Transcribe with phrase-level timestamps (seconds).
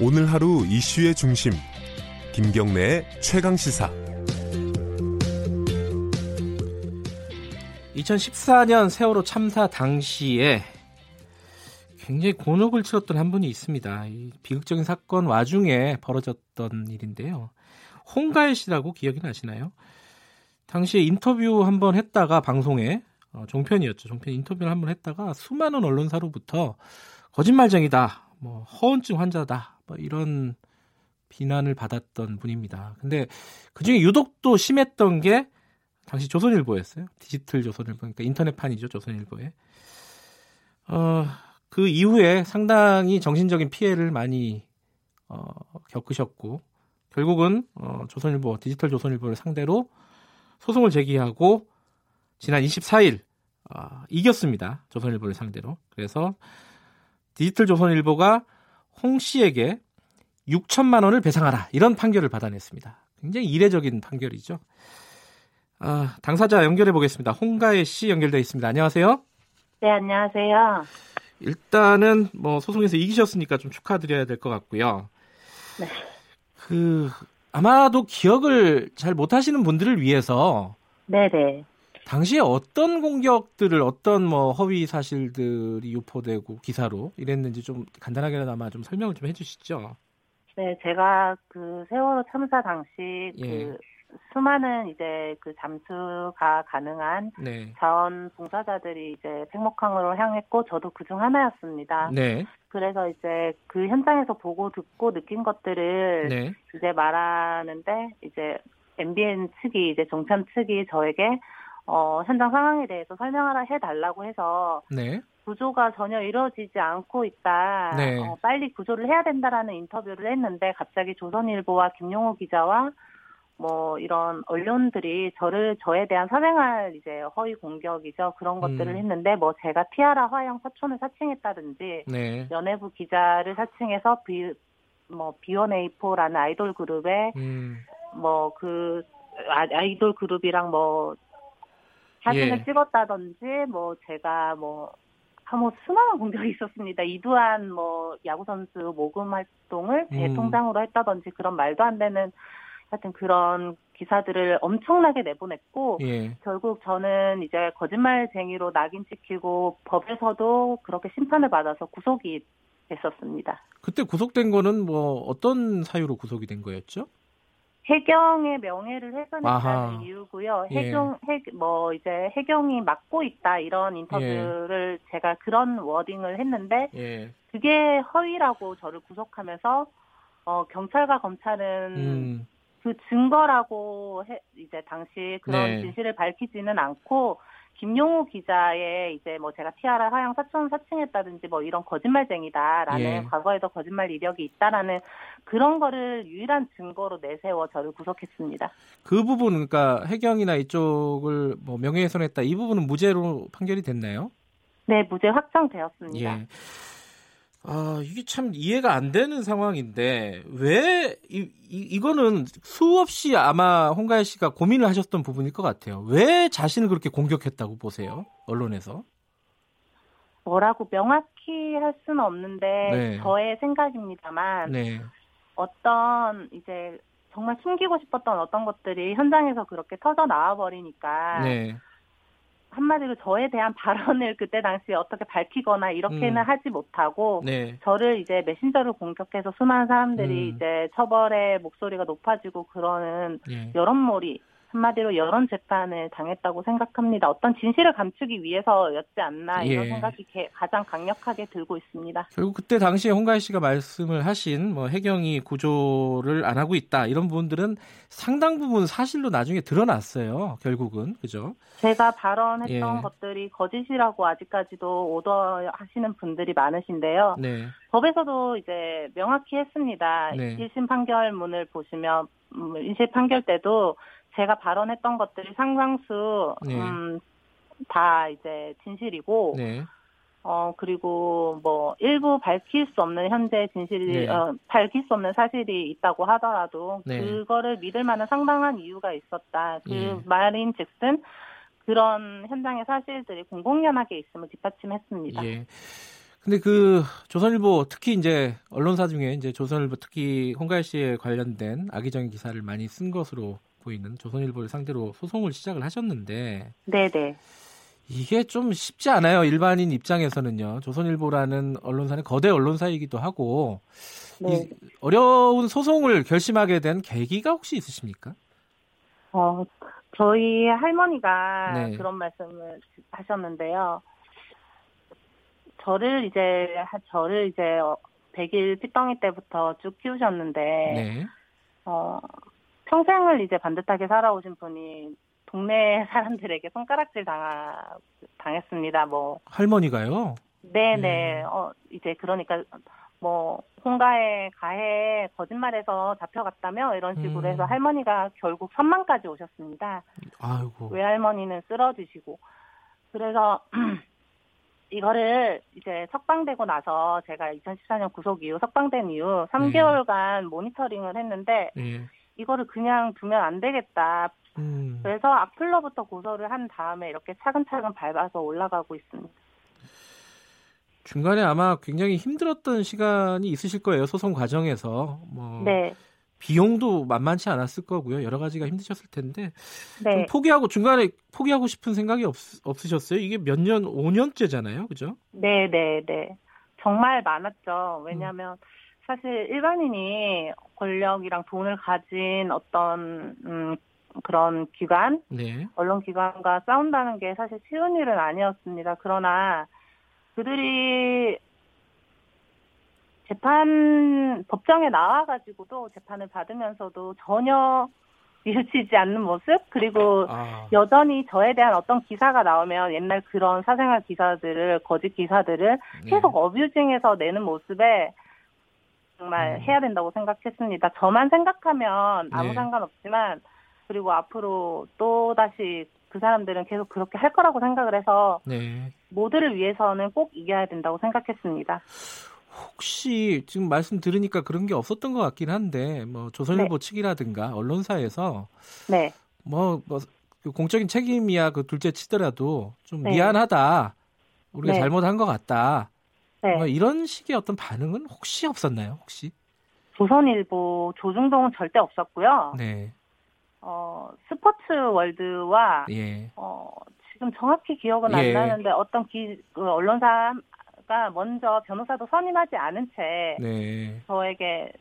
[0.00, 1.52] 오늘 하루 이슈의 중심
[2.32, 3.92] 김경래의 최강 시사
[7.94, 10.62] 2014년 세월호 참사 당시에
[12.00, 14.06] 굉장히 곤혹을 치렀던 한 분이 있습니다.
[14.06, 17.50] 이 비극적인 사건 와중에 벌어졌던 일인데요.
[18.14, 19.70] 홍가혜 씨라고 기억이 나시나요?
[20.66, 23.02] 당시에 인터뷰 한번 했다가 방송에
[23.36, 24.08] 어, 종편이었죠.
[24.08, 26.76] 종편 인터뷰를 한 번 했다가 수많은 언론사로부터
[27.32, 30.54] 거짓말쟁이다, 뭐 허언증 환자다, 뭐 이런
[31.28, 32.94] 비난을 받았던 분입니다.
[33.00, 33.26] 근데
[33.72, 35.48] 그 중에 유독 또 심했던 게
[36.06, 37.06] 당시 조선일보였어요.
[37.18, 39.52] 디지털 조선일보, 그러니까 인터넷판이죠, 조선일보에.
[40.88, 41.26] 어,
[41.68, 44.64] 그 이후에 상당히 정신적인 피해를 많이
[45.28, 45.46] 어,
[45.90, 46.60] 겪으셨고
[47.10, 49.88] 결국은 어, 조선일보, 디지털 조선일보를 상대로
[50.60, 51.66] 소송을 제기하고
[52.38, 53.25] 지난 24일
[53.74, 54.84] 어, 이겼습니다.
[54.90, 55.76] 조선일보를 상대로.
[55.90, 56.34] 그래서
[57.34, 58.44] 디지털 조선일보가
[59.02, 59.78] 홍 씨에게
[60.48, 62.98] 6천만 원을 배상하라 이런 판결을 받아냈습니다.
[63.20, 64.58] 굉장히 이례적인 판결이죠.
[65.80, 67.32] 아, 당사자 연결해 보겠습니다.
[67.32, 68.66] 홍가혜 씨 연결되어 있습니다.
[68.66, 69.20] 안녕하세요.
[69.82, 70.84] 네, 안녕하세요.
[71.40, 75.10] 일단은 뭐 소송에서 이기셨으니까 좀 축하드려야 될 것 같고요.
[75.78, 75.86] 네.
[76.54, 77.10] 그
[77.52, 81.64] 아마도 기억을 잘 못하시는 분들을 위해서 네네.
[82.06, 89.28] 당시에 어떤 공격들을 어떤 뭐 허위 사실들이 유포되고 기사로 이랬는지 좀 간단하게나마 좀 설명을 좀
[89.28, 89.96] 해주시죠.
[90.56, 93.64] 네, 제가 그 세월호 참사 당시 예.
[93.64, 93.76] 그
[94.32, 97.74] 수많은 이제 그 잠수가 가능한 네.
[97.78, 102.10] 자원 봉사자들이 이제 팽목항으로 향했고 저도 그중 하나였습니다.
[102.14, 102.46] 네.
[102.68, 106.52] 그래서 이제 그 현장에서 보고 듣고 느낀 것들을 네.
[106.74, 108.58] 이제 말하는데 이제
[108.98, 111.40] MBN 측이 이제 정참 측이 저에게
[111.86, 115.20] 어 현장 상황에 대해서 설명하라 해달라고 해서 네.
[115.44, 117.94] 구조가 전혀 이루어지지 않고 있다.
[117.96, 118.18] 네.
[118.20, 122.90] 어, 빨리 구조를 해야 된다라는 인터뷰를 했는데 갑자기 조선일보와 김용호 기자와
[123.58, 128.96] 뭐 이런 언론들이 저를 저에 대한 사생활 이제 허위 공격이죠 그런 것들을 음.
[128.96, 132.48] 했는데 뭐 제가 티아라 화영 사촌을 사칭했다든지 네.
[132.50, 137.78] 연예부 기자를 사칭해서 비뭐 B1A4라는 아이돌 그룹에 음.
[138.16, 139.04] 뭐그
[139.48, 141.14] 아이돌 그룹이랑 뭐
[142.26, 142.64] 사진을 예.
[142.64, 147.02] 찍었다든지 뭐 제가 뭐뭐 수많은 공격이 있었습니다.
[147.04, 150.34] 이두한 뭐 야구 선수 모금 활동을 제 음.
[150.34, 152.32] 통장으로 했다든지 그런 말도 안 되는
[152.90, 156.36] 하여튼 그런 기사들을 엄청나게 내보냈고 예.
[156.42, 162.44] 결국 저는 이제 거짓말쟁이로 낙인 찍히고 법에서도 그렇게 심판을 받아서 구속이
[162.88, 163.60] 됐었습니다.
[163.80, 167.06] 그때 구속된 거는 뭐 어떤 사유로 구속이 된 거였죠?
[167.88, 169.14] 해경의 명예를.
[169.14, 170.66] 훼손했다는 이유고요.
[170.70, 170.76] 예.
[170.76, 177.32] 해경 해뭐 이제 해경이 막고 있다 이런 인터뷰를 제가 그런 워딩을 했는데 예.
[177.50, 179.86] 그게 허위라고 저를 구속하면서
[180.44, 182.48] 어 경찰과 검찰은 음.
[182.82, 185.80] 그 증거라고 해, 이제 당시 그런 네.
[185.80, 187.40] 진실을 밝히지는 않고
[187.78, 193.24] 김용호 기자의 이제 뭐 제가 티아라 하양 사촌 사칭했다든지 뭐 이런 거짓말쟁이다라는 예.
[193.30, 195.00] 과거에도 거짓말 이력이 있다라는
[195.44, 198.70] 그런 거를 유일한 증거로 내세워 저를 구속했습니다.
[199.02, 204.30] 그 부분 그러니까 해경이나 이쪽을 뭐 명예훼손했다 이 부분은 무죄로 판결이 됐나요?
[204.86, 206.38] 네, 무죄 확정되었습니다.
[206.40, 206.46] 예.
[207.68, 214.50] 아, 이게 참 이해가 안 되는 상황인데 왜 이, 이, 거는 수없이 아마 홍가혜 씨가
[214.50, 216.04] 고민을 하셨던 부분일 것 같아요.
[216.08, 218.24] 왜 자신을 그렇게 공격했다고 보세요?
[218.46, 219.02] 언론에서?
[220.44, 223.18] 뭐라고 명확히 할 수는 없는데 네.
[223.18, 225.00] 저의 생각입니다만 네.
[225.56, 226.96] 어떤 이제
[227.32, 231.76] 정말 숨기고 싶었던 어떤 것들이 현장에서 그렇게 터져 나와 버리니까 네.
[232.76, 236.48] 한마디로 저에 대한 발언을 그때 당시에 어떻게 밝히거나 이렇게는 음.
[236.48, 237.78] 하지 못하고 네.
[237.82, 240.54] 저를 이제 메신저를 공격해서 수많은 사람들이 음.
[240.54, 243.72] 이제 처벌의 목소리가 높아지고 그러는 예.
[243.74, 244.40] 여론몰이
[244.76, 247.28] 한마디로 여론 재판을 당했다고 생각합니다.
[247.30, 249.88] 어떤 진실을 감추기 위해서였지 않나 이런 예.
[249.88, 252.28] 생각이 게- 가장 강력하게 들고 있습니다.
[252.32, 257.76] 결국 그때 당시에 홍가혜 씨가 말씀을 하신 뭐 해경이 구조를 안 하고 있다 이런 부분들은
[258.08, 260.58] 상당 부분 사실로 나중에 드러났어요.
[260.62, 261.54] 결국은 그죠?
[261.78, 263.02] 제가 발언했던 예.
[263.02, 267.36] 것들이 거짓이라고 아직까지도 오더하시는 분들이 많으신데요.
[267.38, 267.64] 네.
[267.90, 270.32] 법에서도 이제 명확히 했습니다.
[270.36, 270.56] 네.
[270.56, 273.96] 1심 판결문을 보시면 음, 1심 판결 때도
[274.36, 276.74] 제가 발언했던 것들이 상당수 네.
[276.74, 277.18] 음,
[277.88, 279.82] 다 이제 진실이고 네.
[280.42, 284.28] 어 그리고 뭐 일부 밝힐 수 없는 현재 진실이 네.
[284.28, 287.20] 어, 밝힐 수 없는 사실이 있다고 하더라도 네.
[287.20, 289.80] 그거를 믿을 만한 상당한 이유가 있었다.
[289.84, 290.16] 그 예.
[290.24, 291.22] 말인즉슨
[291.84, 295.44] 그런 현장의 사실들이 공공연하게 있음을 뒷받침했습니다.
[295.44, 295.66] 예.
[296.40, 302.60] 근데 그 조선일보 특히 이제 언론사 중에 이제 조선일보 특히 홍가희 씨에 관련된 악의적인 기사를
[302.62, 307.36] 많이 쓴 것으로 보이는 조선일보를 상대로 소송을 시작을 하셨는데 네네.
[308.08, 309.44] 이게 좀 쉽지 않아요.
[309.44, 310.80] 일반인 입장에서는요.
[310.80, 313.80] 조선일보라는 언론사는 거대 언론사이기도 하고
[314.40, 314.68] 네.
[314.68, 318.34] 이 어려운 소송을 결심하게 된 계기가 혹시 있으십니까?
[319.32, 319.64] 어,
[320.16, 321.96] 저희 할머니가 네.
[321.96, 322.80] 그런 말씀을
[323.12, 324.02] 하셨는데요.
[325.82, 326.40] 저를 이제
[326.86, 327.62] 하- 저를 이제
[328.32, 331.26] 100일 피덩이 때부터 쭉 키우셨는데 네.
[331.84, 332.18] 어,
[332.86, 335.14] 평생을 이제 반듯하게 살아오신 분이
[335.46, 337.96] 동네 사람들에게 손가락질 당하,
[338.38, 339.06] 당했습니다.
[339.06, 340.34] 뭐 할머니가요.
[340.62, 341.42] 네네.
[341.42, 341.46] 음.
[341.46, 342.62] 어, 이제 그러니까
[343.20, 347.46] 뭐 홍가에 가해 거짓말해서 잡혀갔다며 이런 식으로 음.
[347.46, 350.02] 해서 할머니가 결국 선망까지 오셨습니다.
[350.40, 350.88] 아이고.
[350.88, 352.38] 외할머니는 쓰러지시고
[353.12, 353.64] 그래서
[354.90, 362.02] 이거를 이제 석방되고 나서 제가 2014년 구속 이후 석방된 이후 3개월간 모니터링을 했는데 예.
[362.36, 364.32] 이거를 그냥 두면 안 되겠다.
[364.58, 365.00] 음.
[365.02, 369.30] 그래서 악플로부터 고소를 한 다음에 이렇게 차근차근 밟아서 올라가고 있습니다.
[371.04, 374.06] 중간에 아마 굉장히 힘들었던 시간이 있으실 거예요.
[374.06, 375.20] 소송 과정에서.
[375.28, 375.94] 뭐 네,
[376.38, 378.22] 비용도 만만치 않았을 거고요.
[378.22, 379.52] 여러 가지가 힘드셨을 텐데
[380.02, 382.34] 좀 네, 포기하고 중간에 포기하고 싶은 생각이 없,
[382.64, 383.20] 없으셨어요?
[383.20, 384.88] 이게 몇 년, 5년째잖아요.
[384.88, 385.16] 그죠?
[385.32, 386.36] 네, 네, 네.
[386.82, 388.02] 정말 많았죠.
[388.04, 388.56] 왜냐하면
[389.06, 393.76] 사실 일반인이 권력이랑 돈을 가진 어떤 음,
[394.24, 395.66] 그런 기관, 네.
[395.76, 398.96] 언론 기관과 싸운다는 게 사실 쉬운 일은 아니었습니다.
[399.00, 399.66] 그러나
[400.34, 401.38] 그들이
[403.28, 407.88] 재판 법정에 나와가지고도 재판을 받으면서도 전혀
[408.46, 410.68] 뉘우치지 않는 모습 그리고 아.
[410.70, 416.10] 여전히 저에 대한 어떤 기사가 나오면 옛날 그런 사생활 기사들을 거짓 기사들을 네.
[416.10, 418.14] 계속 어뷰징해서 내는 모습에
[419.18, 419.60] 정말 음.
[419.62, 420.90] 해야 된다고 생각했습니다.
[420.98, 422.54] 저만 생각하면 아무 네.
[422.54, 423.40] 상관없지만
[423.88, 428.92] 그리고 앞으로 또 다시 그 사람들은 계속 그렇게 할 거라고 생각을 해서 네.
[429.08, 431.82] 모두를 위해서는 꼭 이겨야 된다고 생각했습니다.
[432.72, 438.48] 혹시 지금 말씀 들으니까 그런 게 없었던 것 같긴 한데 뭐 조선일보 측이라든가 언론사에서
[438.88, 439.12] 네,
[439.44, 439.98] 뭐, 뭐,
[440.42, 443.10] 그 공적인 책임이야 그 둘째 치더라도 좀 네.
[443.10, 443.94] 미안하다.
[444.52, 444.80] 우리가 네.
[444.80, 445.90] 잘못한 것 같다.
[446.46, 446.56] 네.
[446.56, 448.98] 뭐 이런 식의 어떤 반응은 혹시 없었나요?
[449.00, 449.32] 혹시?
[449.94, 452.54] 조선일보 조중동은 절대 없었고요.
[452.56, 452.92] 네.
[453.60, 456.30] 어, 스포츠 월드와 예.
[456.36, 456.70] 어,
[457.12, 458.16] 지금 정확히 기억은 예.
[458.16, 464.00] 안 나는데 어떤 기, 그 언론사가 먼저 변호사도 선임하지 않은 채 네.
[464.06, 464.72] 저에게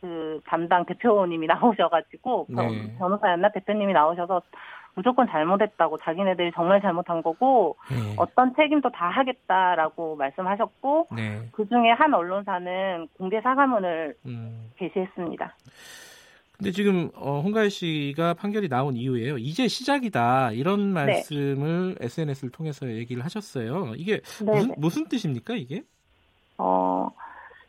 [0.00, 2.94] 그 담당 대표님이 나오셔가지고 그 네.
[2.98, 4.42] 변호사였나 대표님이 나오셔서
[4.94, 8.14] 무조건 잘못했다고 자기네들이 정말 잘못한 거고 네.
[8.18, 11.48] 어떤 책임도 다 하겠다라고 말씀하셨고 네.
[11.52, 14.70] 그 중에 한 언론사는 공개 사과문을 음.
[14.76, 15.56] 게시했습니다.
[16.58, 19.38] 근데 지금 어, 홍가희 씨가 판결이 나온 이후에요.
[19.38, 21.06] 이제 시작이다 이런 네.
[21.06, 23.94] 말씀을 SNS를 통해서 얘기를 하셨어요.
[23.96, 24.74] 이게 네, 무슨 네.
[24.76, 25.82] 무슨 뜻입니까 이게?
[26.58, 27.08] 어,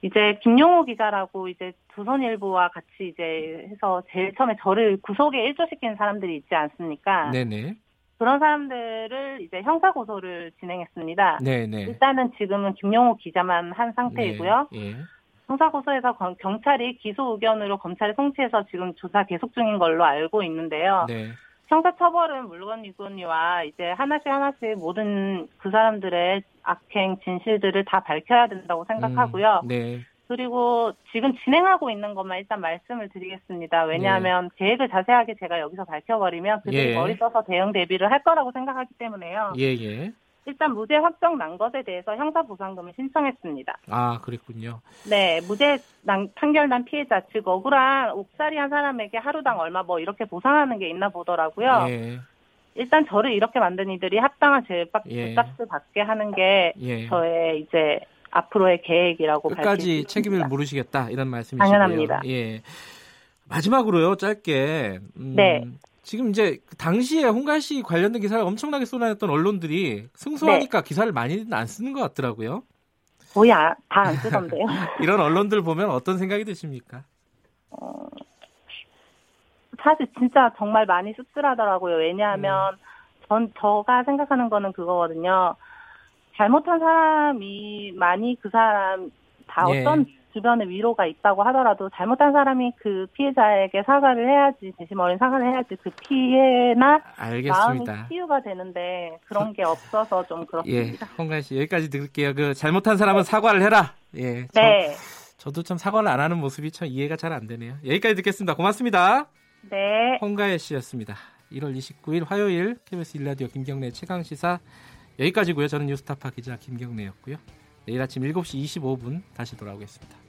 [0.04, 6.54] 이제 김용호 기자라고 이제 조선일보와 같이 이제 해서 제일 처음에 저를 구속에 일조시킨 사람들이 있지
[6.54, 7.32] 않습니까?
[7.32, 7.78] 네네.
[8.18, 11.40] 그런 사람들을 이제 형사 고소를 진행했습니다.
[11.44, 11.84] 네네.
[11.84, 14.68] 일단은 지금은 김용호 기자만 한 상태이고요.
[14.74, 14.80] 네.
[14.92, 14.96] 예.
[15.48, 21.06] 형사 고소에서 건- 경찰이 기소 의견으로 검찰에 송치해서 지금 조사 계속 중인 걸로 알고 있는데요.
[21.08, 21.30] 네.
[21.68, 29.62] 형사 처벌은 물론이거니와 이제 하나씩 하나씩 모든 그 사람들의 악행 진실들을 다 밝혀야 된다고 생각하고요.
[29.64, 30.00] 음, 네.
[30.28, 33.84] 그리고 지금 진행하고 있는 것만 일단 말씀을 드리겠습니다.
[33.84, 36.96] 왜냐하면 계획을 자세하게 제가 여기서 밝혀버리면 그들이 예.
[36.96, 39.54] 머리 써서 대응 대비를 할 거라고 생각하기 때문에요.
[39.58, 40.12] 예, 예.
[40.46, 43.78] 일단 무죄 확정 난 것에 대해서 형사보상금을 신청했습니다.
[43.90, 44.82] 아, 그랬군요.
[45.10, 50.26] 네, 무죄 난, 판결 난 피해자, 즉 억울한 옥살이 한 사람에게 하루당 얼마 뭐 이렇게
[50.26, 51.86] 보상하는 게 있나 보더라고요.
[51.90, 52.20] 예.
[52.76, 55.36] 일단 저를 이렇게 만든 이들이 합당한 죄값, 예.
[55.36, 57.08] 받게 하는 게 예.
[57.08, 58.00] 저의 이제
[58.32, 60.48] 앞으로의 계획이라고 끝까지 책임을.
[60.48, 61.72] 물으시겠다 이런 말씀이시고요.
[61.72, 62.22] 당연합니다.
[62.26, 62.62] 예.
[63.48, 65.00] 마지막으로요, 짧게.
[65.18, 65.64] 음, 네.
[66.04, 70.88] 지금 이제 그 당시에 홍갈 씨 관련된 기사를 엄청나게 쏟아냈던 언론들이 승소하니까 네.
[70.88, 72.64] 기사를 많이는 안 쓰는 것 같더라고요.
[73.34, 73.52] 거의
[73.90, 74.66] 다안 쓰던데요.
[75.02, 77.04] 이런 언론들 보면 어떤 생각이 드십니까?
[77.72, 78.08] 어,
[79.82, 81.96] 사실 진짜 정말 많이 씁쓸하더라고요.
[81.96, 82.78] 왜냐하면
[83.28, 85.56] 전 저가 생각하는 거는 그거거든요.
[86.36, 89.10] 잘못한 사람이 많이 그 사람
[89.48, 89.82] 다 예.
[89.82, 95.76] 어떤 주변에 위로가 있다고 하더라도 잘못한 사람이 그 피해자에게 사과를 해야지 진심 어린 사과를 해야지
[95.82, 97.92] 그 피해나 알겠습니다.
[97.94, 101.06] 마음이 치유가 되는데 그런 게 없어서 좀 예, 그렇습니다.
[101.18, 102.34] 홍가희 씨 여기까지 들을게요.
[102.34, 103.94] 그 잘못한 사람은 사과를 해라.
[104.16, 104.48] 예.
[104.54, 104.96] 저, 네,
[105.38, 107.76] 저도 참 사과를 안 하는 모습이 참 이해가 잘 안 되네요.
[107.86, 108.56] 여기까지 듣겠습니다.
[108.56, 109.28] 고맙습니다.
[109.70, 110.18] 네.
[110.22, 111.16] 홍가혜 씨였습니다.
[111.52, 114.60] 1월 29일 화요일 KBS 일라디오 김경래 최강 시사
[115.20, 115.68] 여기까지고요.
[115.68, 117.38] 저는 뉴스타파 기자 김경래였고요.
[117.86, 120.23] 내일 아침 7시 25분 다시 돌아오겠습니다.